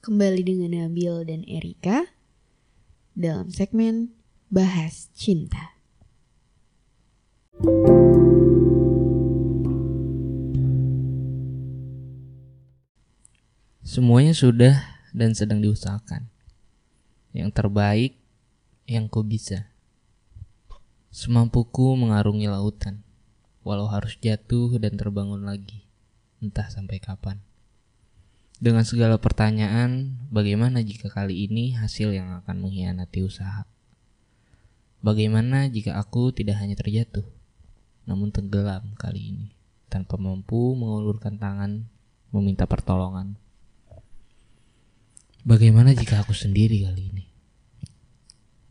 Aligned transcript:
Kembali 0.00 0.40
dengan 0.40 0.72
Nabil 0.72 1.28
dan 1.28 1.44
Erika 1.44 2.08
dalam 3.12 3.52
segmen 3.52 4.16
Bahas 4.48 5.12
Cinta. 5.12 5.76
Semuanya 13.84 14.32
sudah 14.32 15.04
dan 15.12 15.36
sedang 15.36 15.60
diusahakan. 15.60 16.32
Yang 17.36 17.50
terbaik 17.60 18.16
yang 18.88 19.04
ku 19.12 19.20
bisa. 19.20 19.68
Semampuku 21.12 21.92
mengarungi 22.00 22.48
lautan, 22.48 23.04
walau 23.60 23.84
harus 23.92 24.16
jatuh 24.16 24.80
dan 24.80 24.96
terbangun 24.96 25.44
lagi, 25.44 25.84
entah 26.40 26.72
sampai 26.72 26.96
kapan. 27.04 27.49
Dengan 28.60 28.84
segala 28.84 29.16
pertanyaan, 29.16 30.20
bagaimana 30.28 30.84
jika 30.84 31.08
kali 31.08 31.48
ini 31.48 31.72
hasil 31.80 32.12
yang 32.12 32.44
akan 32.44 32.60
mengkhianati 32.60 33.24
usaha? 33.24 33.64
Bagaimana 35.00 35.72
jika 35.72 35.96
aku 35.96 36.28
tidak 36.28 36.60
hanya 36.60 36.76
terjatuh, 36.76 37.24
namun 38.04 38.28
tenggelam 38.28 38.92
kali 39.00 39.32
ini, 39.32 39.46
tanpa 39.88 40.20
mampu 40.20 40.76
mengulurkan 40.76 41.40
tangan 41.40 41.88
meminta 42.36 42.68
pertolongan? 42.68 43.40
Bagaimana 45.40 45.96
jika 45.96 46.20
aku 46.20 46.36
sendiri 46.36 46.84
kali 46.84 47.16
ini? 47.16 47.24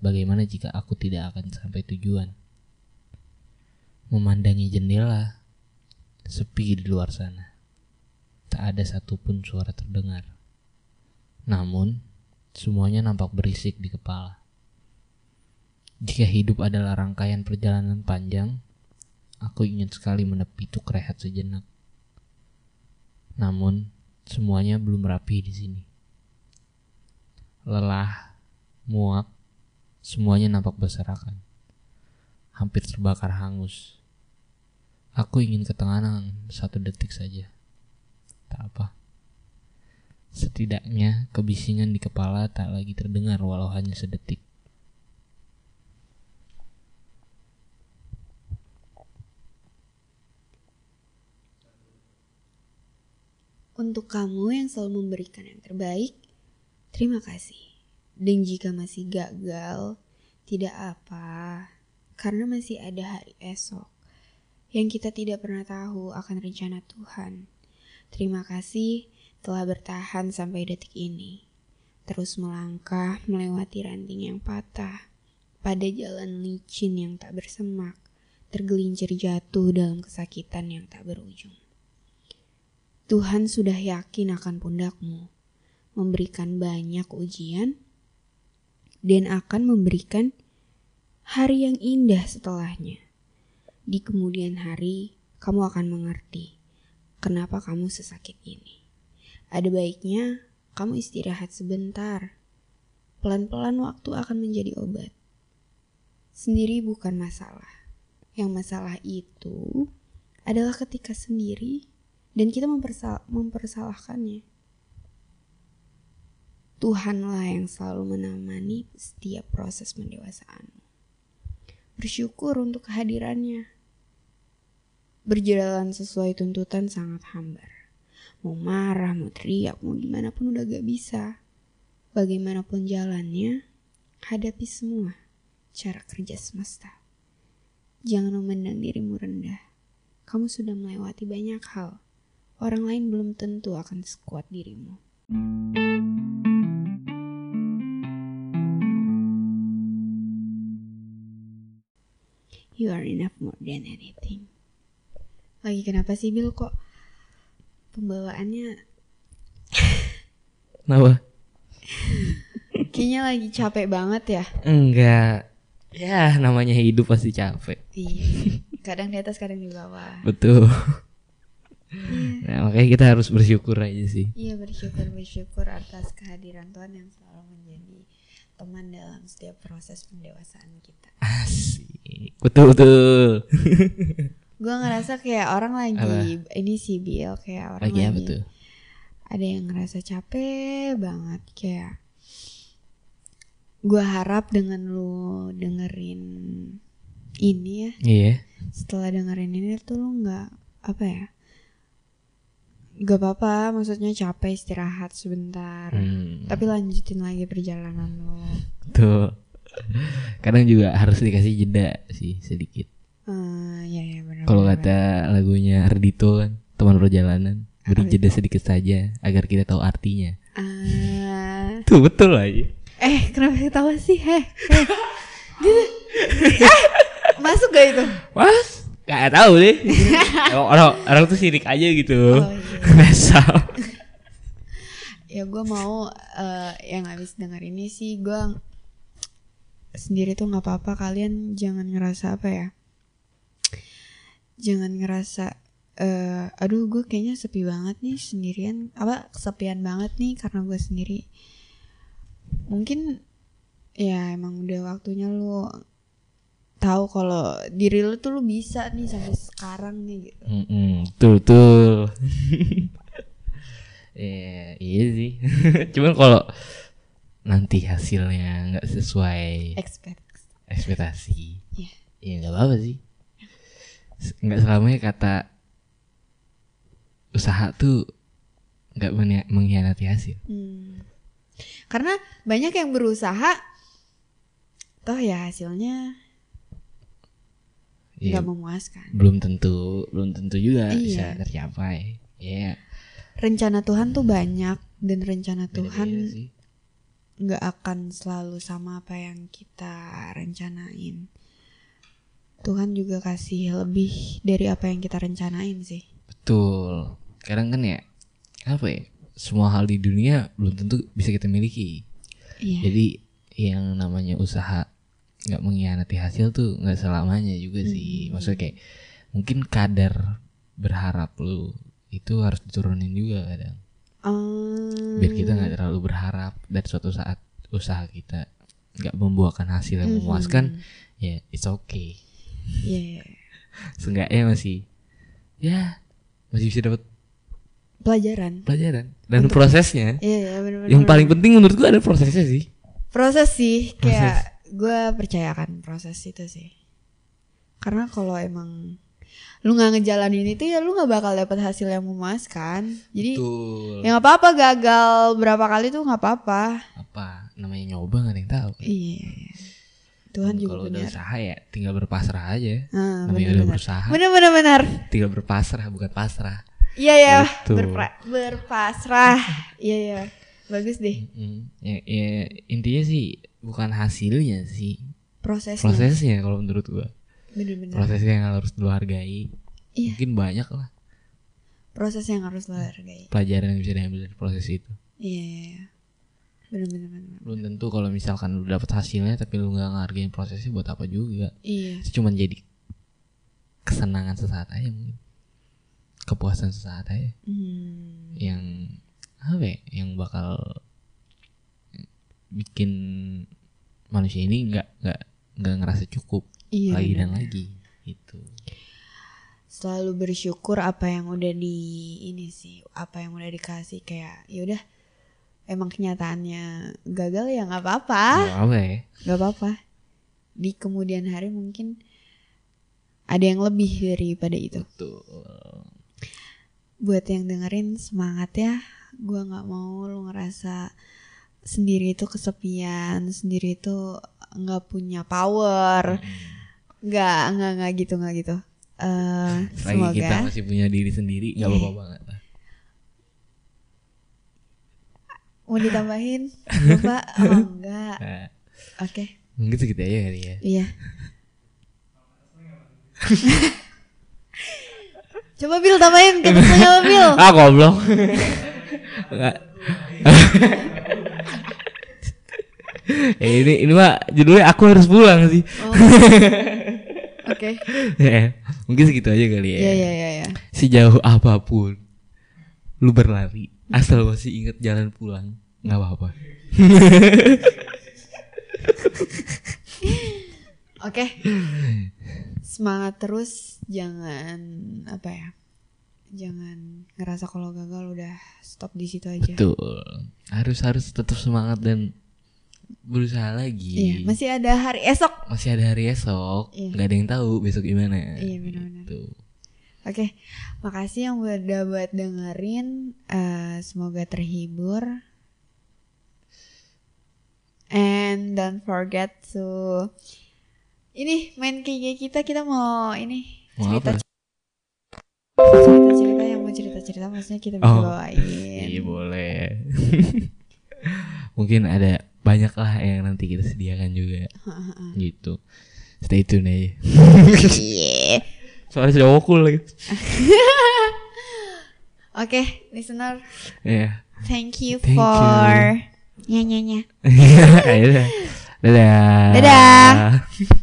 Bagaimana 0.06 0.46
jika 0.46 0.70
aku 0.70 0.94
tidak 0.94 1.34
akan 1.34 1.50
sampai 1.50 1.82
tujuan? 1.82 2.30
Memandangi 4.14 4.70
jendela, 4.70 5.42
sepi 6.30 6.78
di 6.78 6.86
luar 6.86 7.10
sana. 7.10 7.49
Ada 8.60 8.84
satupun 8.84 9.40
suara 9.40 9.72
terdengar. 9.72 10.28
Namun, 11.48 12.04
semuanya 12.52 13.00
nampak 13.00 13.32
berisik 13.32 13.80
di 13.80 13.88
kepala. 13.88 14.44
Jika 16.04 16.28
hidup 16.28 16.60
adalah 16.68 17.00
rangkaian 17.00 17.48
perjalanan 17.48 18.04
panjang, 18.04 18.60
aku 19.40 19.64
ingin 19.64 19.88
sekali 19.88 20.28
menepi 20.28 20.68
untuk 20.68 20.92
rehat 20.92 21.16
sejenak. 21.24 21.64
Namun, 23.40 23.96
semuanya 24.28 24.76
belum 24.76 25.08
rapi 25.08 25.40
di 25.40 25.56
sini. 25.56 25.82
Lelah, 27.64 28.36
muak, 28.84 29.32
semuanya 30.04 30.52
nampak 30.52 30.76
berserakan. 30.76 31.40
Hampir 32.52 32.84
terbakar 32.84 33.32
hangus. 33.40 34.04
Aku 35.16 35.40
ingin 35.40 35.64
ketenangan 35.64 36.52
satu 36.52 36.76
detik 36.76 37.16
saja. 37.16 37.48
Tak 38.50 38.62
apa. 38.66 38.86
Setidaknya 40.34 41.30
kebisingan 41.34 41.94
di 41.94 42.02
kepala 42.02 42.50
tak 42.50 42.70
lagi 42.74 42.94
terdengar 42.98 43.42
walau 43.42 43.70
hanya 43.70 43.94
sedetik. 43.94 44.42
Untuk 53.80 54.12
kamu 54.12 54.52
yang 54.52 54.68
selalu 54.68 55.08
memberikan 55.08 55.48
yang 55.48 55.64
terbaik, 55.64 56.12
terima 56.92 57.24
kasih. 57.24 57.80
Dan 58.20 58.44
jika 58.44 58.76
masih 58.76 59.08
gagal, 59.08 59.96
tidak 60.44 60.76
apa, 60.76 61.72
karena 62.20 62.44
masih 62.44 62.76
ada 62.84 63.16
hari 63.16 63.40
esok 63.40 63.88
yang 64.76 64.92
kita 64.92 65.10
tidak 65.10 65.42
pernah 65.42 65.64
tahu 65.64 66.12
akan 66.12 66.38
rencana 66.44 66.84
Tuhan. 66.86 67.48
Terima 68.10 68.42
kasih 68.42 69.10
telah 69.40 69.64
bertahan 69.64 70.34
sampai 70.34 70.68
detik 70.68 70.92
ini. 70.98 71.46
Terus 72.10 72.42
melangkah 72.42 73.22
melewati 73.30 73.86
ranting 73.86 74.26
yang 74.26 74.40
patah, 74.42 75.14
pada 75.62 75.86
jalan 75.86 76.42
licin 76.42 76.98
yang 76.98 77.14
tak 77.22 77.38
bersemak, 77.38 77.94
tergelincir 78.50 79.14
jatuh 79.14 79.70
dalam 79.70 80.02
kesakitan 80.02 80.74
yang 80.74 80.86
tak 80.90 81.06
berujung. 81.06 81.54
Tuhan 83.10 83.46
sudah 83.50 83.78
yakin 83.78 84.34
akan 84.38 84.58
pundakmu, 84.58 85.30
memberikan 85.94 86.58
banyak 86.58 87.06
ujian, 87.14 87.78
dan 89.06 89.30
akan 89.30 89.70
memberikan 89.70 90.34
hari 91.24 91.66
yang 91.66 91.78
indah 91.78 92.26
setelahnya. 92.26 93.02
Di 93.90 94.02
kemudian 94.02 94.62
hari, 94.62 95.18
kamu 95.42 95.72
akan 95.74 95.86
mengerti 95.90 96.59
kenapa 97.20 97.60
kamu 97.64 97.92
sesakit 97.92 98.40
ini. 98.44 98.84
Ada 99.52 99.68
baiknya 99.72 100.44
kamu 100.76 101.00
istirahat 101.00 101.52
sebentar. 101.52 102.40
Pelan-pelan 103.20 103.84
waktu 103.84 104.16
akan 104.16 104.40
menjadi 104.40 104.80
obat. 104.80 105.12
Sendiri 106.32 106.80
bukan 106.80 107.20
masalah. 107.20 107.92
Yang 108.32 108.50
masalah 108.56 108.96
itu 109.04 109.92
adalah 110.48 110.72
ketika 110.72 111.12
sendiri 111.12 111.84
dan 112.32 112.48
kita 112.48 112.64
mempersal 112.64 113.20
mempersalahkannya. 113.28 114.48
Tuhanlah 116.80 117.44
yang 117.44 117.68
selalu 117.68 118.16
menemani 118.16 118.88
setiap 118.96 119.44
proses 119.52 119.92
pendewasaanmu. 119.92 120.80
Bersyukur 122.00 122.56
untuk 122.56 122.88
kehadirannya. 122.88 123.68
Berjalan 125.28 125.92
sesuai 125.92 126.40
tuntutan 126.40 126.88
sangat 126.88 127.36
hambar. 127.36 127.92
Mau 128.40 128.56
marah, 128.56 129.12
mau 129.12 129.28
teriak, 129.28 129.84
mau 129.84 129.92
gimana 130.00 130.32
pun 130.32 130.56
udah 130.56 130.64
gak 130.64 130.88
bisa. 130.88 131.44
Bagaimanapun 132.16 132.88
jalannya, 132.88 133.68
hadapi 134.24 134.64
semua 134.64 135.20
cara 135.76 136.00
kerja 136.08 136.40
semesta. 136.40 137.04
Jangan 138.08 138.40
memandang 138.40 138.80
dirimu 138.80 139.20
rendah. 139.20 139.60
Kamu 140.24 140.48
sudah 140.48 140.72
melewati 140.72 141.28
banyak 141.28 141.64
hal. 141.76 142.00
Orang 142.64 142.88
lain 142.88 143.12
belum 143.12 143.36
tentu 143.36 143.76
akan 143.76 144.08
sekuat 144.08 144.48
dirimu. 144.48 144.96
You 152.80 152.96
are 152.96 153.04
enough 153.04 153.36
more 153.44 153.60
than 153.60 153.84
anything. 153.84 154.48
Lagi 155.60 155.82
kenapa 155.84 156.16
sih 156.16 156.32
Bill 156.32 156.56
kok 156.56 156.72
pembawaannya 157.92 158.80
Kenapa? 160.86 161.22
kayaknya 162.90 163.22
lagi 163.22 163.48
capek 163.54 163.86
banget 163.86 164.24
ya? 164.42 164.44
Enggak. 164.66 165.50
Ya, 165.94 166.38
namanya 166.38 166.74
hidup 166.74 167.10
pasti 167.10 167.34
capek. 167.34 167.82
Iya. 167.94 168.62
Kadang 168.86 169.10
di 169.14 169.18
atas, 169.18 169.38
kadang 169.42 169.62
di 169.62 169.70
bawah. 169.70 170.22
Betul. 170.26 170.70
Iya. 171.90 172.46
Nah, 172.46 172.58
makanya 172.70 172.88
kita 172.90 173.06
harus 173.10 173.34
bersyukur 173.34 173.74
aja 173.82 174.06
sih. 174.06 174.30
Iya 174.38 174.62
bersyukur 174.62 175.10
bersyukur 175.10 175.66
atas 175.66 176.14
kehadiran 176.14 176.70
Tuhan 176.70 176.94
yang 176.94 177.10
selalu 177.10 177.42
menjadi 177.50 178.06
teman 178.62 178.94
dalam 178.94 179.26
setiap 179.26 179.58
proses 179.58 180.06
pendewasaan 180.06 180.70
kita. 180.86 181.10
Asik. 181.26 182.38
Betul 182.42 182.74
betul. 182.74 183.42
Gue 184.60 184.76
ngerasa 184.76 185.18
kayak 185.18 185.56
orang 185.56 185.74
lagi 185.74 186.36
ini 186.52 186.76
sih 186.76 187.00
Bill 187.00 187.40
kayak 187.40 187.80
orang 187.80 187.88
Lagi 187.90 187.96
lagi, 187.98 188.10
apa 188.12 188.20
tuh? 188.22 188.42
ada 189.30 189.46
yang 189.46 189.64
ngerasa 189.66 189.98
capek 190.02 190.98
banget 190.98 191.42
kayak 191.54 192.02
gue 193.80 194.02
harap 194.02 194.50
dengan 194.50 194.84
lu 194.84 195.14
dengerin 195.54 196.22
ini 197.38 197.74
ya 197.80 197.92
Iya. 198.02 198.34
setelah 198.74 199.08
dengerin 199.08 199.54
ini 199.54 199.78
tuh 199.80 199.96
lu 199.96 200.20
nggak 200.20 200.50
apa 200.84 201.04
ya 201.06 201.26
gak 203.00 203.16
apa-apa 203.16 203.72
maksudnya 203.72 204.12
capek 204.12 204.52
istirahat 204.52 205.16
sebentar 205.16 205.94
Hmm, 205.96 206.44
tapi 206.52 206.68
lanjutin 206.68 207.24
lagi 207.24 207.48
perjalanan 207.48 208.12
lo 208.20 208.44
Tuh. 208.92 209.32
Kadang 210.42 210.66
juga 210.66 210.92
harus 210.92 211.22
dikasih 211.22 211.54
jeda 211.56 212.02
sih 212.10 212.42
sedikit. 212.42 212.90
Ya 213.86 214.02
ya 214.02 214.20
Kalau 214.46 214.66
kata 214.66 214.98
lagunya 215.30 215.86
Ardito 215.86 216.42
kan, 216.42 216.58
teman 216.76 216.98
perjalanan, 216.98 217.56
beri 217.86 218.06
jeda 218.08 218.30
sedikit 218.30 218.62
saja 218.62 219.14
agar 219.22 219.46
kita 219.46 219.66
tahu 219.66 219.82
artinya. 219.82 220.34
Ah, 220.54 221.82
Tuh 221.86 222.02
betul 222.02 222.34
aja. 222.36 222.66
eh 223.00 223.32
kenapa 223.32 223.56
ketawa 223.56 223.96
sih 223.96 224.20
heh 224.20 224.44
eh. 224.44 224.88
Eh, 225.64 226.84
masuk 227.40 227.72
gak 227.72 227.96
itu 227.96 228.06
Was? 228.36 228.84
Gak 229.08 229.32
tahu 229.32 229.56
deh. 229.56 229.78
orang 230.52 231.00
orang 231.08 231.24
tuh 231.26 231.40
sirik 231.40 231.64
aja 231.64 231.88
gitu. 231.96 232.44
Oh, 232.44 232.52
iya. 232.52 233.44
Ya 235.30 235.44
gue 235.46 235.64
mau 235.64 236.10
eh, 236.36 236.74
yang 236.90 237.06
habis 237.06 237.38
denger 237.38 237.62
ini 237.62 237.88
sih 237.88 238.18
gue 238.20 238.58
sendiri 239.94 240.34
tuh 240.34 240.50
nggak 240.50 240.66
apa-apa 240.66 240.98
kalian 240.98 241.54
jangan 241.54 241.86
ngerasa 241.86 242.36
apa 242.36 242.48
ya 242.50 242.68
jangan 244.60 244.92
ngerasa 244.94 245.46
eh 245.96 246.48
aduh 246.56 246.88
gue 246.88 247.04
kayaknya 247.04 247.36
sepi 247.36 247.64
banget 247.64 248.00
nih 248.00 248.16
sendirian 248.16 248.92
apa 248.96 249.28
kesepian 249.32 249.80
banget 249.80 250.16
nih 250.16 250.36
karena 250.36 250.64
gue 250.64 250.80
sendiri 250.80 251.20
mungkin 252.68 253.20
ya 253.94 254.32
emang 254.32 254.64
udah 254.64 254.96
waktunya 254.96 255.28
lu 255.28 255.68
tahu 256.80 257.04
kalau 257.12 257.60
diri 257.70 258.00
lu 258.00 258.16
tuh 258.16 258.32
lu 258.32 258.42
bisa 258.42 258.88
nih 258.92 259.12
sampai 259.12 259.36
sekarang 259.36 260.08
nih 260.08 260.32
gitu 260.32 260.44
Mm-mm, 260.48 260.92
betul 261.16 261.32
betul. 261.40 261.94
Iya, 264.20 264.76
iya 264.84 265.04
sih. 265.16 265.32
Cuman 265.96 266.12
kalau 266.12 266.44
nanti 267.48 267.88
hasilnya 267.88 268.68
nggak 268.68 268.84
sesuai 268.84 269.80
ekspektasi, 270.68 271.40
Iya. 271.80 271.92
ya 272.20 272.34
nggak 272.44 272.52
apa-apa 272.52 272.76
sih. 272.84 273.00
Nggak 274.44 274.60
selamanya 274.64 275.00
kata 275.00 275.34
usaha 277.32 277.72
tuh 277.74 278.04
nggak 278.98 279.14
mengkhianati 279.48 280.06
hasil. 280.06 280.38
Hmm. 280.44 281.00
Karena 281.88 282.16
banyak 282.44 282.74
yang 282.74 282.90
berusaha 282.92 283.52
toh 285.04 285.20
ya 285.20 285.48
hasilnya 285.48 286.16
Iya, 288.20 288.36
nggak 288.36 288.46
memuaskan. 288.52 289.08
belum 289.16 289.40
tentu, 289.40 290.04
belum 290.12 290.36
tentu 290.36 290.60
juga 290.60 290.92
Iya. 290.92 291.00
bisa 291.00 291.26
tercapai. 291.40 292.20
Iya, 292.40 292.76
Rencana 293.40 293.80
Tuhan 293.80 294.12
tuh 294.12 294.28
banyak 294.28 294.76
dan 295.00 295.20
rencana 295.24 295.72
Tuhan 295.72 296.28
nggak 297.40 297.64
akan 297.64 298.12
selalu 298.12 298.60
sama 298.60 299.00
apa 299.00 299.16
yang 299.16 299.48
kita 299.48 300.12
rencanain. 300.36 301.32
Tuhan 302.70 302.94
juga 302.94 303.18
kasih 303.18 303.82
lebih 303.82 304.14
dari 304.46 304.70
apa 304.70 304.86
yang 304.94 305.02
kita 305.02 305.18
rencanain 305.18 305.82
sih. 305.82 306.06
Betul. 306.30 307.18
Kadang 307.42 307.74
kan 307.74 307.82
ya 307.82 307.98
apa 308.70 308.86
ya? 308.86 309.02
Semua 309.34 309.74
hal 309.74 309.90
di 309.90 309.98
dunia 309.98 310.54
belum 310.54 310.78
tentu 310.78 311.02
bisa 311.18 311.34
kita 311.34 311.50
miliki. 311.50 312.06
Iya. 312.62 312.86
Jadi 312.86 313.06
yang 313.58 313.98
namanya 313.98 314.38
usaha 314.38 314.86
nggak 315.50 315.64
mengkhianati 315.66 316.16
hasil 316.22 316.54
tuh 316.54 316.78
nggak 316.78 317.00
selamanya 317.00 317.58
juga 317.58 317.82
sih. 317.82 318.30
Hmm. 318.30 318.38
Maksudnya 318.38 318.60
kayak 318.62 318.76
mungkin 319.34 319.58
kadar 319.66 320.14
berharap 320.78 321.34
lu 321.42 321.74
itu 322.14 322.46
harus 322.46 322.62
diturunin 322.62 323.10
juga 323.18 323.50
kadang. 323.50 323.76
Hmm. 324.22 325.18
Biar 325.18 325.34
kita 325.34 325.58
nggak 325.58 325.74
terlalu 325.74 326.06
berharap 326.06 326.54
dan 326.70 326.84
suatu 326.86 327.10
saat 327.10 327.42
usaha 327.74 328.06
kita 328.06 328.46
nggak 329.00 329.16
membuahkan 329.16 329.66
hasil 329.70 330.04
yang 330.04 330.12
Mhm. 330.12 330.18
memuaskan, 330.22 330.84
ya 331.18 331.40
it's 331.50 331.66
okay. 331.66 332.20
Iya. 332.82 333.24
Seenggaknya 333.96 334.44
masih 334.46 334.84
ya 335.58 336.00
masih 336.50 336.68
bisa 336.68 336.82
dapat 336.82 337.02
Pelajaran. 338.00 338.64
pelajaran 338.64 339.12
dan 339.28 339.42
prosesnya. 339.48 340.16
Iya, 340.20 340.38
iya 340.40 340.60
benar-benar. 340.60 340.88
Yang 340.90 341.04
paling 341.04 341.28
penting 341.28 341.52
menurut 341.54 341.76
gua 341.76 341.90
ada 341.90 342.00
prosesnya 342.00 342.44
sih. 342.44 342.72
proses 343.10 343.50
sih 343.52 343.98
kayak 343.98 344.62
gue 344.70 345.00
percayakan 345.18 345.82
proses 345.82 346.14
itu 346.24 346.46
sih 346.46 346.70
karena 347.80 348.06
kalau 348.06 348.38
emang 348.38 349.02
lu 349.60 349.74
nggak 349.74 349.98
ngejalanin 349.98 350.46
itu 350.46 350.62
ya 350.64 350.78
lu 350.78 350.94
nggak 350.94 351.10
bakal 351.10 351.34
dapet 351.34 351.58
hasil 351.58 351.90
yang 351.90 352.06
memuaskan 352.06 353.02
jadi 353.10 353.34
Betul. 353.34 354.06
ya 354.06 354.14
nggak 354.14 354.22
apa-apa 354.22 354.50
gagal 354.54 355.10
berapa 355.36 355.66
kali 355.66 355.90
tuh 355.90 356.06
nggak 356.06 356.22
apa-apa 356.22 356.86
Apa 356.96 357.50
namanya 357.58 357.98
nyoba 357.98 358.22
gak 358.22 358.30
ada 358.30 358.40
yang 358.40 358.52
tahu. 358.52 358.72
iya 358.80 359.26
Tuhan 360.30 360.56
juga 360.56 360.78
Kalau 360.78 360.84
udah 360.88 361.02
usaha 361.04 361.36
ya 361.36 361.56
tinggal 361.70 361.94
berpasrah 361.94 362.54
aja. 362.54 362.86
ah, 362.92 363.26
namanya 363.26 363.34
benar 363.34 363.50
udah 363.50 363.58
benar. 363.60 363.70
berusaha, 363.74 364.08
benar 364.08 364.30
benar 364.30 364.52
benar. 364.54 364.82
Tinggal 365.08 365.30
berpasrah 365.30 365.86
bukan 365.90 366.10
pasrah. 366.10 366.60
iya 366.94 367.16
ya 367.18 367.38
Gitu. 367.44 367.74
berpra- 367.74 368.18
berpasrah. 368.24 369.40
Iya 369.80 369.98
ya 369.98 370.20
bagus 370.68 370.98
deh. 370.98 371.26
Mm, 371.34 371.60
Ya, 371.80 371.96
ya, 372.04 372.30
intinya 372.68 373.02
sih 373.02 373.26
bukan 373.60 373.90
hasilnya 373.90 374.64
sih, 374.66 375.02
prosesnya. 375.40 375.82
Prosesnya 375.82 376.36
kalau 376.40 376.60
menurut 376.60 376.86
gua. 376.86 377.08
benar-benar 377.50 377.98
Prosesnya 377.98 378.34
yang 378.38 378.46
harus 378.54 378.70
lu 378.76 378.86
hargai. 378.88 379.50
Iya. 379.92 380.14
Mungkin 380.14 380.32
banyak 380.34 380.70
lah. 380.70 380.94
Proses 381.90 382.30
yang 382.30 382.46
harus 382.46 382.70
lo 382.70 382.78
hargai. 382.78 383.28
Pelajaran 383.28 383.74
yang 383.74 383.82
bisa 383.82 383.92
diambil 383.92 384.20
dari 384.24 384.36
proses 384.36 384.64
itu. 384.68 384.92
iya 385.18 385.44
iya 385.44 385.82
benar-benar 386.70 387.10
benar 387.10 387.40
Belum 387.42 387.60
tentu 387.62 387.86
kalau 387.90 388.10
misalkan 388.10 388.54
lu 388.54 388.64
dapet 388.64 388.90
hasilnya 388.90 389.36
tapi 389.36 389.58
lu 389.58 389.70
nggak 389.70 389.90
ngehargain 389.90 390.30
prosesnya 390.30 390.70
buat 390.70 390.86
apa 390.86 391.06
juga. 391.06 391.50
iya 391.62 391.98
Itu 392.00 392.22
cuma 392.22 392.30
jadi 392.30 392.62
kesenangan 393.82 394.36
sesaat 394.36 394.70
aja 394.70 394.88
mungkin. 394.88 395.18
Kepuasan 396.22 396.70
sesaat 396.70 397.10
aja. 397.10 397.34
Hmm. 397.44 398.38
yang 398.38 398.62
apa 399.40 399.64
ya, 399.66 399.78
yang 399.96 400.14
bakal 400.14 400.60
bikin 402.50 402.92
manusia 404.10 404.42
ini 404.42 404.70
nggak 404.70 404.88
nggak 405.02 405.20
nggak 405.60 405.76
ngerasa 405.80 406.04
cukup 406.10 406.46
Iya, 406.70 406.94
lagi 406.96 407.14
dan 407.16 407.30
benar. 407.30 407.38
lagi 407.42 407.66
gitu 408.04 408.38
Selalu 409.70 410.12
bersyukur 410.18 410.82
apa 410.82 411.06
yang 411.08 411.30
udah 411.30 411.54
di 411.54 411.78
ini 412.26 412.50
sih, 412.50 412.82
apa 412.94 413.22
yang 413.22 413.38
udah 413.38 413.48
dikasih 413.48 414.02
kayak 414.02 414.46
ya 414.46 414.66
udah 414.66 414.82
emang 415.70 415.88
kenyataannya 415.88 416.66
gagal 417.06 417.46
ya 417.48 417.62
nggak 417.64 417.84
apa-apa, 417.86 418.26
Nggak 418.42 418.60
apa 418.60 418.76
ya 418.76 418.98
nggak 419.24 419.38
apa-apa. 419.38 419.72
Di 420.58 420.72
kemudian 420.74 421.30
hari 421.30 421.48
mungkin 421.48 422.02
ada 423.24 423.46
yang 423.46 423.62
lebih 423.62 423.88
daripada 424.10 424.58
itu. 424.58 424.82
tuh 424.98 425.22
Buat 426.98 427.30
yang 427.30 427.46
dengerin 427.46 427.96
semangat 427.96 428.52
ya, 428.58 428.74
gua 429.16 429.46
nggak 429.46 429.66
mau 429.66 430.04
lu 430.04 430.28
ngerasa 430.28 430.92
sendiri 431.62 432.12
itu 432.12 432.26
kesepian, 432.26 433.24
sendiri 433.30 433.78
itu 433.78 434.18
nggak 434.52 434.90
punya 434.90 435.24
power, 435.24 436.18
nggak 437.00 437.42
nggak 437.56 437.72
nggak 437.80 437.92
gitu 437.96 438.14
nggak 438.18 438.34
gitu. 438.42 438.56
Eh, 439.00 439.58
lagi 439.64 439.96
semoga 439.96 440.12
kita 440.12 440.36
masih 440.44 440.64
punya 440.68 440.92
diri 440.92 441.08
sendiri 441.08 441.56
nggak 441.56 441.70
Iya. 441.72 441.78
apa-apa 441.80 441.96
banget 441.96 442.22
lah 442.28 442.40
Mau 445.70 445.78
ditambahin? 445.78 446.50
Bapak? 446.90 447.24
Oh 447.40 447.62
enggak. 447.70 448.18
nah, 448.18 448.46
Oke. 449.00 449.38
mungkin 449.54 449.78
segitu 449.78 450.02
aja 450.02 450.20
kali 450.26 450.40
ya 450.42 450.56
Iya. 450.60 450.86
Coba 455.60 455.76
Bil 455.78 456.00
tambahin 456.00 456.40
ketusnya 456.40 456.88
apa 456.90 457.00
Bil? 457.04 457.30
ah 457.44 457.52
goblok 457.52 457.96
Nggak. 459.30 459.56
eh, 463.38 463.54
ini 463.60 463.84
ini 463.84 463.92
mah 463.92 464.24
judulnya 464.30 464.70
aku 464.70 464.84
harus 464.88 465.06
pulang 465.06 465.50
sih 465.50 465.64
Oh. 465.84 465.94
Oke. 467.50 467.82
Ya, 468.16 468.54
mungkin 468.86 469.04
segitu 469.04 469.28
aja 469.28 469.42
kali 469.50 469.74
ya 469.74 469.80
Iya 469.82 469.92
iya 469.92 470.12
iya 470.14 470.30
iya. 470.40 470.48
sejauh 470.70 471.18
apa 471.20 471.58
pun 471.60 471.98
lu 472.98 473.12
berlari 473.12 473.74
asal 473.92 474.22
masih 474.24 474.52
inget 474.54 474.78
jalan 474.80 475.10
pulang 475.10 475.54
nggak 475.82 475.96
apa-apa 475.96 476.30
Oke. 481.00 481.26
Semangat 482.60 483.20
terus, 483.20 483.80
jangan 483.88 484.60
apa 485.08 485.30
ya? 485.32 485.48
Jangan 486.30 487.08
ngerasa 487.16 487.48
kalau 487.48 487.72
gagal 487.72 488.14
udah 488.14 488.36
stop 488.62 488.94
di 488.94 489.08
situ 489.08 489.26
aja. 489.26 489.42
betul 489.50 489.98
harus 490.52 490.78
harus 490.80 491.10
tetap 491.10 491.34
semangat 491.34 491.82
dan 491.82 492.14
berusaha 493.02 493.50
Iya, 493.50 493.58
lagi 493.58 494.22
masih 494.22 494.48
ada 494.52 494.78
hari 494.78 495.02
esok. 495.04 495.30
masih 495.48 495.74
ada 495.74 495.90
hari 495.90 496.06
esok 496.08 496.70
Iya. 496.72 496.90
nggak 496.94 497.06
ada 497.06 497.16
yang 497.16 497.28
tahu 497.28 497.50
besok 497.60 497.82
gimana 497.82 498.38
Iya, 498.38 498.62
benar-benar. 498.62 499.06
Gitu. 499.06 499.22
Oke, 500.10 500.34
makasih 500.82 501.30
yang 501.30 501.38
udah 501.38 501.86
buat 501.86 502.10
dengerin. 502.10 503.14
Eh, 503.30 503.78
semoga 503.80 504.26
terhibur. 504.26 505.06
And 507.90 508.54
don't 508.54 508.82
forget 508.82 509.34
to 509.50 510.10
ini 511.12 511.58
main 511.58 511.82
kayak 511.82 512.18
kita 512.18 512.46
kita 512.46 512.62
mau 512.62 513.12
ini 513.12 513.66
Mau 513.76 513.98
cerita 513.98 514.22
cerita 515.58 516.12
cerita 516.16 516.44
yang 516.44 516.62
mau 516.62 516.70
cerita 516.70 517.00
cerita 517.02 517.26
maksudnya 517.28 517.58
kita 517.58 517.78
bisa 517.78 517.90
Oh, 517.90 518.06
bawain. 518.06 518.38
iya 518.38 519.02
boleh 519.02 519.58
mungkin 521.58 521.84
ada 521.84 522.22
banyak 522.40 522.70
lah 522.72 522.94
yang 523.02 523.26
nanti 523.26 523.50
kita 523.50 523.66
sediakan 523.66 524.14
juga 524.14 524.46
gitu 525.18 525.58
stay 526.22 526.46
tune 526.46 526.70
aja 526.70 526.90
Iya. 527.74 528.38
soalnya 528.90 529.14
sudah 529.16 529.30
cool 529.46 529.62
lagi 529.64 529.80
Oke, 532.40 532.88
listener, 532.96 533.42
ya 533.84 534.24
thank 534.48 534.80
you 534.80 534.96
Thank 535.02 535.20
for 535.20 536.00
nya 536.48 536.62
nya 536.64 536.80
nya. 536.80 537.00
Ayo 537.84 538.16
dah. 538.16 538.28
dadah 538.80 539.52
Dadah. 539.60 540.80